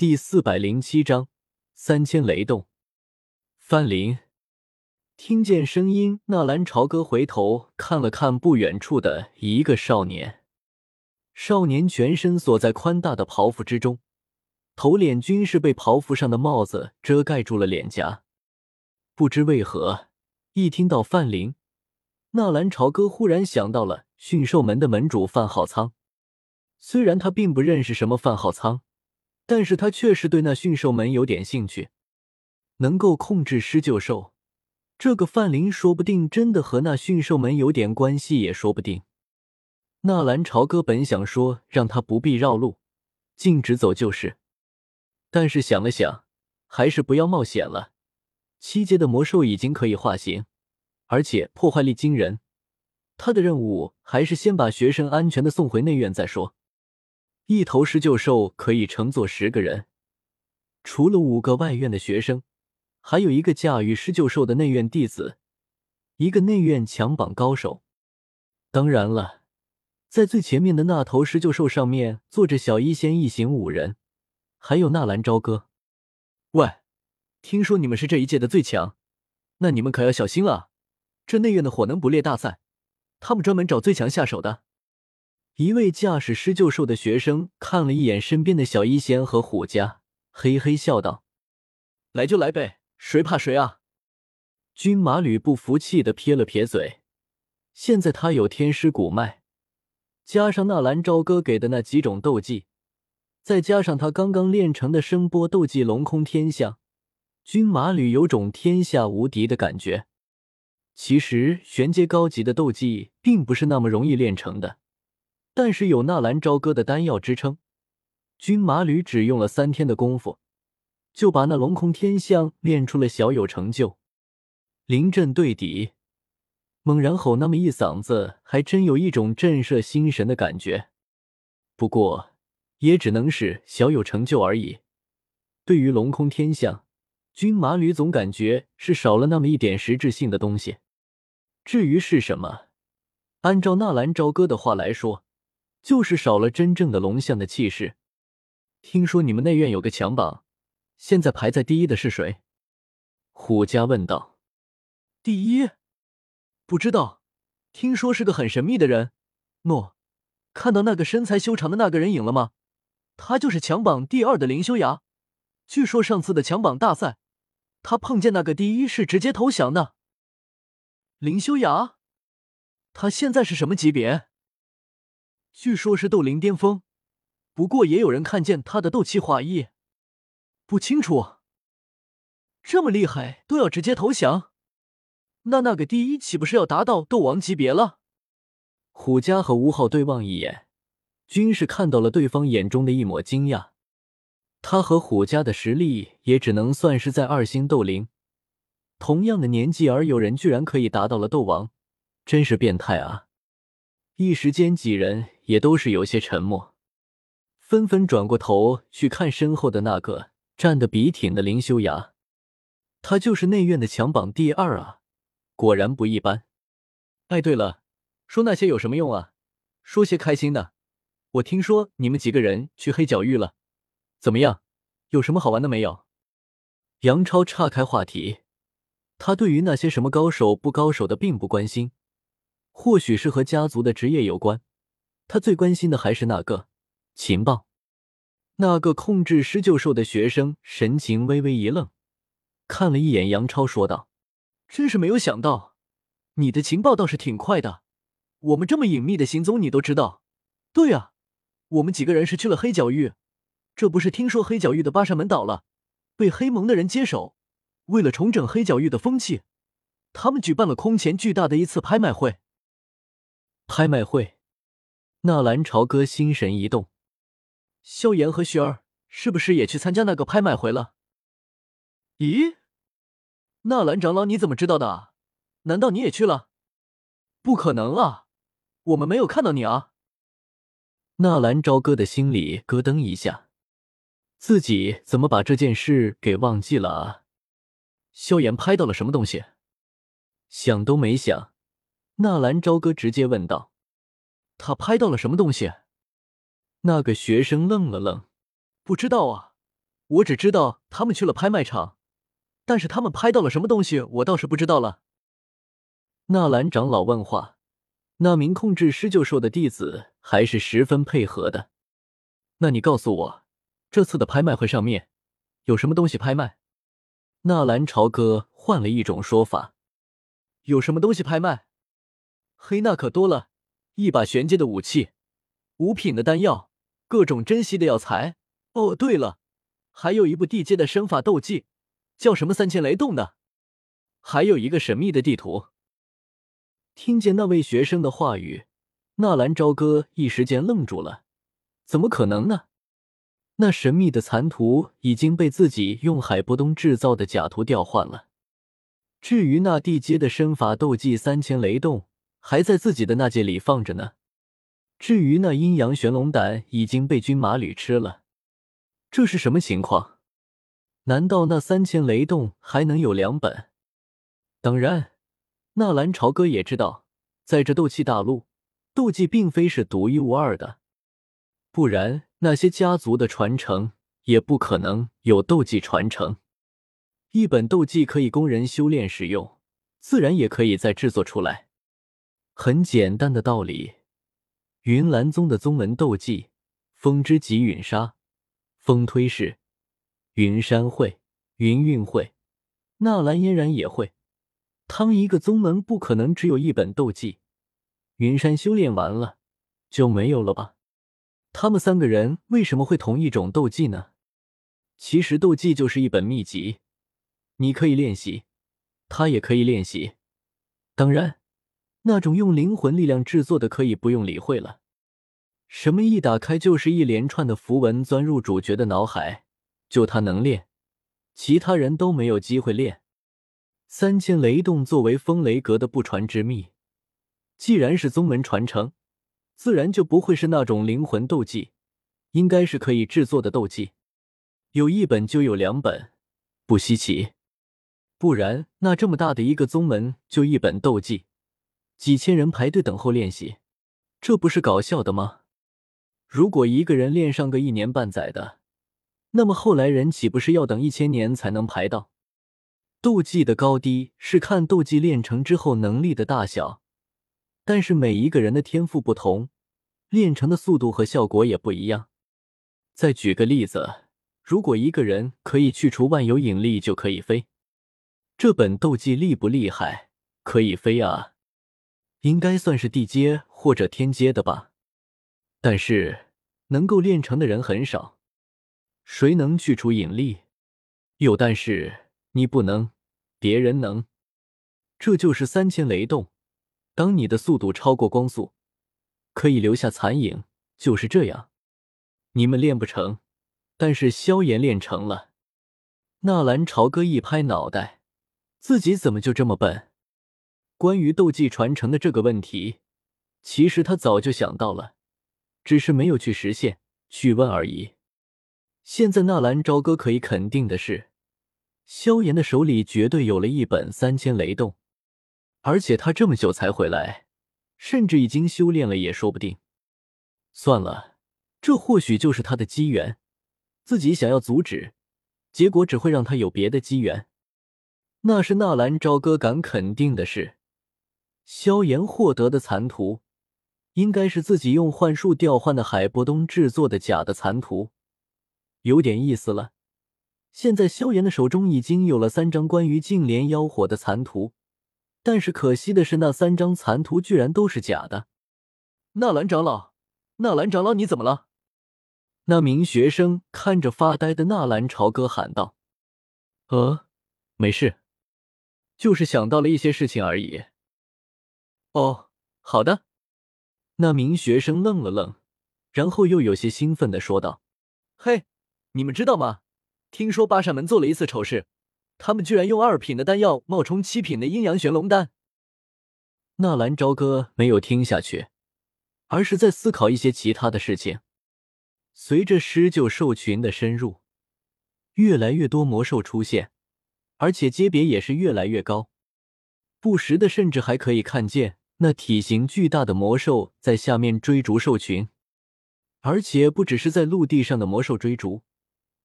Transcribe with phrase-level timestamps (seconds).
[0.00, 1.28] 第四百零七章
[1.74, 2.66] 三千雷动。
[3.58, 4.16] 范林
[5.14, 10.40] 听见声音，纳兰朝歌回头看了看不远处的一个少年。
[11.34, 13.98] 少年全身锁在宽大的袍服之中，
[14.74, 18.22] 头脸均是被袍服上的帽子遮盖住了脸颊。
[19.14, 20.06] 不知为何，
[20.54, 21.54] 一听到范林，
[22.30, 25.92] 纳兰朝歌忽然想到了驯兽门的门主范浩苍。
[26.78, 28.80] 虽然他并不认识什么范浩苍。
[29.50, 31.88] 但是他确实对那驯兽门有点兴趣，
[32.76, 34.32] 能够控制狮鹫兽，
[34.96, 39.02] 这个范林说不定真的和那驯兽门有点关系，也说不定。
[40.02, 42.78] 纳兰朝歌本想说让他不必绕路，
[43.36, 44.36] 径直走就是，
[45.32, 46.22] 但是想了想，
[46.68, 47.90] 还是不要冒险了。
[48.60, 50.44] 七阶的魔兽已经可以化形，
[51.06, 52.38] 而且破坏力惊人，
[53.16, 56.54] 他的任务还是先把学生安全的送回内院再说。
[57.52, 59.86] 一头狮鹫兽可以乘坐十个人，
[60.84, 62.44] 除了五个外院的学生，
[63.00, 65.36] 还有一个驾驭狮鹫兽的内院弟子，
[66.18, 67.82] 一个内院强榜高手。
[68.70, 69.42] 当然了，
[70.08, 73.96] 在最前面的那头狮鹫兽上面坐着小医仙一行五人，
[74.56, 75.66] 还有纳兰朝歌。
[76.52, 76.74] 喂，
[77.42, 78.94] 听说你们是这一届的最强，
[79.58, 80.70] 那你们可要小心了。
[81.26, 82.60] 这内院的火能捕猎大赛，
[83.18, 84.62] 他们专门找最强下手的。
[85.60, 91.22] 一位驾驶狮鹫兽的学生看了一眼身边的小医仙和虎家，嘿嘿笑道
[92.12, 93.80] ：“来就来呗，谁怕谁啊？”
[94.74, 97.00] 军马吕不服气的撇了撇嘴。
[97.74, 99.42] 现在他有天师古脉，
[100.24, 102.64] 加上纳兰朝歌给的那几种斗技，
[103.42, 106.78] 再加上他刚刚练成的声波斗技龙空天象，
[107.44, 110.06] 军马吕有种天下无敌的感觉。
[110.94, 114.78] 其实玄阶高级的斗技并不是那么容易练成的。
[115.62, 117.58] 但是有纳兰朝歌的丹药支撑，
[118.38, 120.38] 军马吕只用了三天的功夫，
[121.12, 123.98] 就把那龙空天象练出了小有成就。
[124.86, 125.90] 临阵对敌，
[126.82, 130.88] 猛然吼那么一嗓子，还真有一种震慑心神的感觉。
[131.76, 132.30] 不过
[132.78, 134.78] 也只能是小有成就而已。
[135.66, 136.86] 对于龙空天象，
[137.34, 140.78] 军马吕总感觉是少了那么一点实质性的东西。
[141.66, 142.62] 至于是什么，
[143.42, 145.22] 按照纳兰朝歌的话来说。
[145.82, 147.96] 就是少了真正的龙象的气势。
[148.82, 150.44] 听说你们内院有个强榜，
[150.96, 152.40] 现在排在第一的是谁？
[153.32, 154.38] 虎家问道。
[155.22, 155.70] 第一？
[156.66, 157.22] 不知道，
[157.72, 159.12] 听说是个很神秘的人。
[159.62, 159.96] 诺，
[160.54, 162.52] 看到那个身材修长的那个人影了吗？
[163.16, 165.02] 他就是强榜第二的林修崖。
[165.66, 167.18] 据说上次的强榜大赛，
[167.82, 169.94] 他碰见那个第一是直接投降的。
[171.18, 171.96] 林修崖，
[172.94, 174.29] 他现在是什么级别？
[175.62, 176.80] 据说是斗灵巅峰，
[177.52, 179.66] 不过也有人看见他的斗气化翼，
[180.64, 181.34] 不清楚。
[182.62, 184.52] 这么厉害都要直接投降，
[185.42, 187.98] 那那个第一岂不是要达到斗王级别了？
[188.92, 190.66] 虎家和吴昊对望一眼，
[191.26, 193.72] 均是看到了对方眼中的一抹惊讶。
[194.62, 198.08] 他和虎家的实力也只能算是在二星斗灵，
[198.98, 201.70] 同样的年纪而有人居然可以达到了斗王，
[202.24, 203.26] 真是变态啊！
[204.16, 206.76] 一时间，几人也都是有些沉默，
[207.58, 212.14] 纷纷转过头去看身后的那个站得笔挺的林修崖。
[213.02, 215.00] 他就是内院的强榜第二啊，
[215.56, 216.44] 果然不一般。
[217.26, 217.82] 哎，对了，
[218.28, 219.32] 说那些有什么用啊？
[219.82, 220.72] 说些开心的。
[221.32, 223.54] 我听说你们几个人去黑角域了，
[224.20, 224.62] 怎么样？
[225.08, 226.04] 有什么好玩的没有？
[227.00, 228.42] 杨超岔开话题，
[229.18, 231.90] 他对于那些什么高手不高手的并不关心。
[232.70, 234.60] 或许是和家族的职业有关，
[235.32, 236.66] 他最关心的还是那个
[237.14, 237.68] 情报。
[238.56, 241.88] 那个控制狮鹫兽的学生神情微微一愣，
[242.66, 244.08] 看了一眼杨超，说道
[244.66, 245.76] ：“真是没有想到，
[246.34, 247.82] 你的情报倒是挺快的。
[248.40, 250.20] 我们这么隐秘的行踪，你都知道。
[250.72, 251.12] 对啊，
[251.68, 253.12] 我们几个人是去了黑角域，
[253.76, 255.62] 这不是听说黑角域的八扇门倒了，
[256.16, 257.36] 被黑盟的人接手。
[257.86, 259.42] 为了重整黑角域的风气，
[260.12, 262.40] 他们举办了空前巨大的一次拍卖会。”
[263.68, 264.39] 拍卖会，
[265.22, 266.88] 纳兰朝歌心神一动，
[267.82, 270.94] 萧炎和雪儿是不是也去参加那个拍卖会了？
[272.16, 272.56] 咦，
[273.62, 275.12] 纳兰长老你怎么知道的？
[275.64, 276.48] 难道你也去了？
[277.42, 278.24] 不可能啊，
[278.82, 279.92] 我们没有看到你啊！
[281.16, 283.50] 纳兰朝歌的心里咯噔一下，
[284.38, 287.22] 自己怎么把这件事给忘记了啊？
[288.10, 289.44] 萧炎拍到了什么东西？
[290.48, 291.52] 想都没想。
[292.16, 293.70] 纳兰朝歌直接问道
[294.60, 295.72] ：“他拍到了什么东西？”
[296.82, 298.24] 那个学生愣了愣，
[298.84, 299.54] 不知道啊，
[300.06, 301.96] 我只知道他们去了拍卖场，
[302.64, 305.02] 但是他们拍到了什么东西，我倒是不知道了。
[306.26, 307.58] 纳兰长老问话，
[308.18, 311.70] 那名控制施救兽的弟子还是十分配合的。
[312.58, 313.44] 那你告诉我，
[313.90, 315.10] 这次的拍卖会上面
[315.64, 316.56] 有什么东西拍卖？
[317.42, 319.74] 纳兰朝歌换了一种说法：
[320.62, 321.66] 有什么东西拍卖？
[322.56, 323.49] 嘿，那可多了，
[324.02, 325.10] 一把玄阶的武器，
[325.76, 326.70] 五品的丹药，
[327.06, 328.36] 各种珍稀的药材。
[328.72, 329.38] 哦，对了。
[329.90, 331.66] 还有一部地阶的身法斗技，
[332.16, 333.34] 叫什么三千雷动的，
[334.20, 335.66] 还有一个神秘的地图。
[336.94, 338.64] 听见那位学生的话语，
[339.16, 341.24] 纳兰朝歌一时间愣住了。
[341.84, 342.62] 怎么可能呢？
[343.56, 348.28] 那神秘的残图已经被自己用海波东制造的假图调换了。
[349.20, 352.06] 至于那地阶的身法斗技三千雷动，
[352.40, 354.12] 还在自己的那戒里放着呢。
[354.98, 358.22] 至于那阴阳玄龙胆，已经被军马吕吃了。
[359.10, 360.18] 这是什么情况？
[361.04, 363.68] 难道那三千雷动还能有两本？
[364.60, 365.12] 当然，
[365.74, 367.06] 纳兰朝歌也知道，
[367.44, 368.46] 在这斗气大陆，
[368.92, 370.78] 斗技并非是独一无二的，
[371.72, 373.92] 不然那些家族的传承
[374.24, 376.36] 也不可能有斗技传承。
[377.30, 379.58] 一本斗技可以供人修炼使用，
[379.98, 381.69] 自然也可以再制作出来。
[382.62, 383.94] 很简单的道理，
[384.82, 386.50] 云岚宗的宗门斗技——
[386.94, 388.16] 风之极陨沙。
[388.76, 389.56] 风推式、
[390.34, 391.20] 云山会、
[391.56, 392.34] 云韵会，
[392.98, 394.12] 纳兰嫣然也会。
[394.86, 397.38] 他一个宗门不可能只有一本斗技。
[398.16, 399.38] 云山修炼完了
[399.88, 400.74] 就没有了吧？
[401.54, 404.10] 他们三个人为什么会同一种斗技呢？
[404.98, 406.80] 其实斗技就是一本秘籍，
[407.56, 408.42] 你可以练习，
[409.08, 410.16] 他也可以练习。
[410.94, 411.39] 当然，
[412.02, 414.80] 那种用灵魂力量制作的可以不用理会了。
[415.68, 419.44] 什么一打开就是一连串的符文钻入主角的脑海，
[419.88, 420.66] 就他能练，
[421.34, 423.02] 其他人都没有机会练。
[423.86, 426.68] 三千雷动作为风雷阁的不传之秘，
[427.56, 428.92] 既然是宗门传承，
[429.54, 431.70] 自然就不会是那种灵魂斗技，
[432.32, 433.90] 应该是可以制作的斗技。
[434.72, 436.12] 有一本就有两本，
[436.66, 437.32] 不稀奇。
[438.16, 441.24] 不然那这么大的一个宗门就一本斗技，
[442.00, 443.58] 几千人排队等候练习，
[444.22, 445.42] 这不是搞笑的吗？
[446.26, 448.60] 如果一个人练上个一年半载的，
[449.32, 452.08] 那么后来人岂不是要等一千年才能排到？
[453.02, 456.80] 斗技的高低是看斗技练成之后能力的大小，
[457.66, 459.50] 但是每一个人的天赋不同，
[460.08, 462.08] 练成的速度和效果也不一样。
[462.94, 464.06] 再举个例子，
[464.42, 467.44] 如果一个人可以去除万有引力就可以飞，
[468.38, 470.08] 这本斗技厉不厉害？
[470.42, 471.34] 可以飞啊，
[472.20, 474.72] 应该算是地阶或者天阶的吧。
[475.60, 476.26] 但是
[476.68, 478.18] 能够练成的人很少，
[479.04, 480.40] 谁能去除引力？
[481.18, 482.90] 有，但是你不能，
[483.38, 484.06] 别人能。
[484.98, 486.28] 这就是三千雷动。
[486.94, 488.52] 当你的速度超过光速，
[489.32, 490.44] 可以留下残影，
[490.76, 491.48] 就是这样。
[492.32, 493.18] 你们练不成，
[493.76, 495.30] 但是萧炎练成了。
[496.20, 498.00] 纳兰朝歌一拍脑袋，
[498.58, 499.89] 自己怎么就这么笨？
[500.80, 502.78] 关于斗技传承的这个问题，
[503.42, 504.94] 其实他早就想到了。
[505.62, 506.78] 只是没有去实现，
[507.10, 507.96] 去问而已。
[508.82, 511.10] 现在纳兰朝歌可以肯定的是，
[511.84, 514.74] 萧炎的手里绝对有了一本三千雷动，
[515.60, 517.26] 而且他这么久才回来，
[517.76, 519.58] 甚至已经修炼了也说不定。
[520.54, 521.18] 算了，
[521.60, 523.18] 这或许就是他的机缘，
[523.84, 524.94] 自己想要阻止，
[525.52, 527.26] 结果只会让他有别的机缘。
[528.22, 530.56] 那是纳兰朝歌敢肯定的事，
[531.52, 533.22] 萧炎获得的残图。
[533.94, 537.90] 应该是自己用幻术调换的海波东制作的假的残图，
[538.82, 539.72] 有点意思了。
[540.52, 544.52] 现在萧炎的手中已经有了三张关于净莲妖火的残图，
[545.24, 548.28] 但是可惜的是，那三张残图居然都是假的。
[549.14, 549.92] 纳兰长老，
[550.36, 551.48] 纳兰长老，你怎么了？
[552.44, 555.74] 那名学生看着发呆的纳兰朝歌喊道
[556.70, 557.06] ：“呃，
[557.56, 557.96] 没事，
[558.96, 560.62] 就是想到了一些事情而已。”
[561.92, 562.30] 哦，
[562.60, 563.04] 好的。
[563.96, 565.36] 那名学生愣了愣，
[565.90, 567.60] 然后又有些兴奋的说道
[568.16, 568.44] ：“嘿，
[568.92, 569.60] 你们知道吗？
[570.10, 571.66] 听说八扇门做了一次丑事，
[572.16, 575.30] 他们居然用二品的丹药冒充七品的阴阳玄龙丹。”
[576.56, 578.48] 纳兰朝歌没有听下去，
[579.26, 581.20] 而是在思考一些其他的事情。
[582.12, 584.20] 随着施救兽群的深入，
[585.14, 586.70] 越来越多魔兽出现，
[587.38, 589.08] 而且阶别也是越来越高，
[589.98, 591.78] 不时的甚至还可以看见。
[592.02, 595.28] 那体型巨大的魔兽在下面追逐兽群，
[596.20, 598.62] 而且不只是在陆地上的魔兽追逐，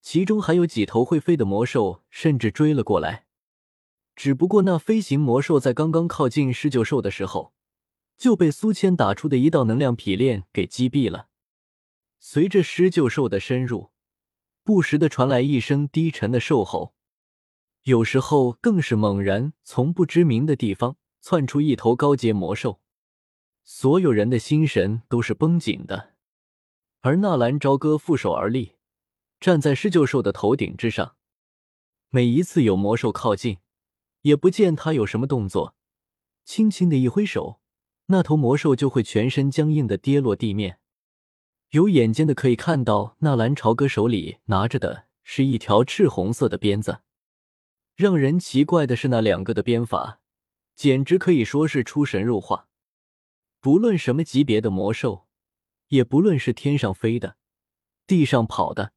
[0.00, 3.26] 其中还有几头会飞的魔兽，甚至追了过来。
[4.14, 7.52] 只不过那飞行魔兽在刚刚靠近狮鹫兽的时候，
[8.16, 11.26] 就被苏谦打出的一道能量劈链给击毙了。
[12.20, 13.90] 随着狮鹫兽的深入，
[14.62, 16.94] 不时的传来一声低沉的兽吼，
[17.82, 22.80] 有时候更是猛然从不知名的地方窜出一头高阶魔兽，
[23.62, 26.14] 所有人的心神都是绷紧的。
[27.00, 28.76] 而纳兰朝歌负手而立。
[29.40, 31.16] 站在狮鹫兽的头顶之上，
[32.10, 33.56] 每一次有魔兽靠近，
[34.20, 35.74] 也不见他有什么动作，
[36.44, 37.58] 轻轻的一挥手，
[38.08, 40.78] 那头魔兽就会全身僵硬的跌落地面。
[41.70, 47.00] 有眼尖的可以看到，纳兰朝歌手里拿着的是一条赤红色的鞭子。
[47.96, 50.19] 让人奇怪的是，那两个的鞭法
[50.74, 52.68] 简直可以说是出神入化。
[53.60, 55.26] 不论什么级别的魔兽，
[55.88, 57.36] 也不论是天上飞的，
[58.06, 58.92] 地上跑的。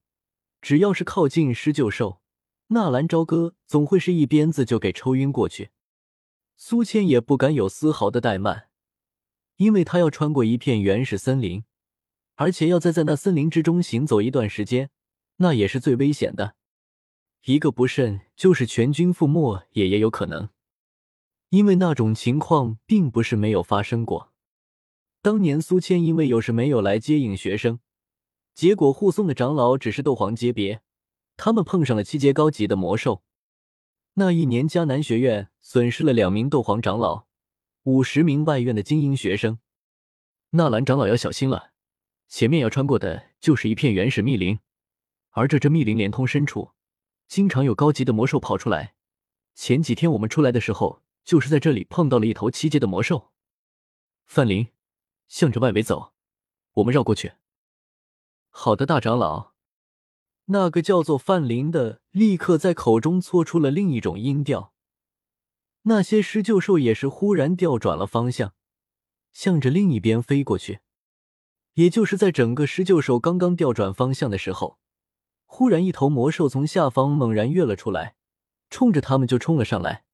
[0.61, 2.21] 只要是靠近狮鹫兽，
[2.67, 5.71] 纳兰朝歌总会是一鞭子就给抽晕过去。
[6.55, 8.69] 苏千也不敢有丝毫的怠慢，
[9.57, 11.65] 因为他要穿过一片原始森林，
[12.35, 14.89] 而且要再在那森林之中行走一段时间，
[15.37, 16.55] 那也是最危险的。
[17.43, 20.47] 一个不慎，就是全军覆没也也有可能。
[21.53, 24.33] 因为那种情况并不是没有发生过。
[25.21, 27.79] 当年苏谦因为有事没有来接应学生。
[28.55, 30.81] 结果护送的长老只是斗皇阶别，
[31.37, 33.21] 他们碰上了七阶高级的魔兽。
[34.15, 37.27] 那一年，迦南学院损失了两名斗皇长老，
[37.83, 39.59] 五十名外院的精英学生。
[40.51, 41.73] 纳兰长老要小心了，
[42.27, 44.57] 前面要穿过的就是一片原始密林，
[45.29, 46.71] 而这这密林连通深处，
[47.27, 48.95] 经常有高级的魔兽跑出来。
[49.53, 53.31] 前几天我们出来的时候，就是在这里碰到了一头七阶的魔兽。
[54.25, 54.67] 范林，
[55.27, 56.13] 向着外围走，
[56.73, 57.33] 我们绕过去。
[58.49, 59.53] 好的，大长老。
[60.45, 64.73] 那个叫做范林的立刻在口中搓出了另一种音调。
[65.83, 68.53] 那些狮鹫兽也是忽然调转了方向，
[69.31, 70.79] 向着另一边飞过去。
[71.73, 74.77] 也就是在整个狮鹫兽刚刚调转方向的时候，
[75.45, 78.15] 忽然一头魔兽从下方猛然跃了出来，
[78.69, 80.05] 冲着他们就冲了上来。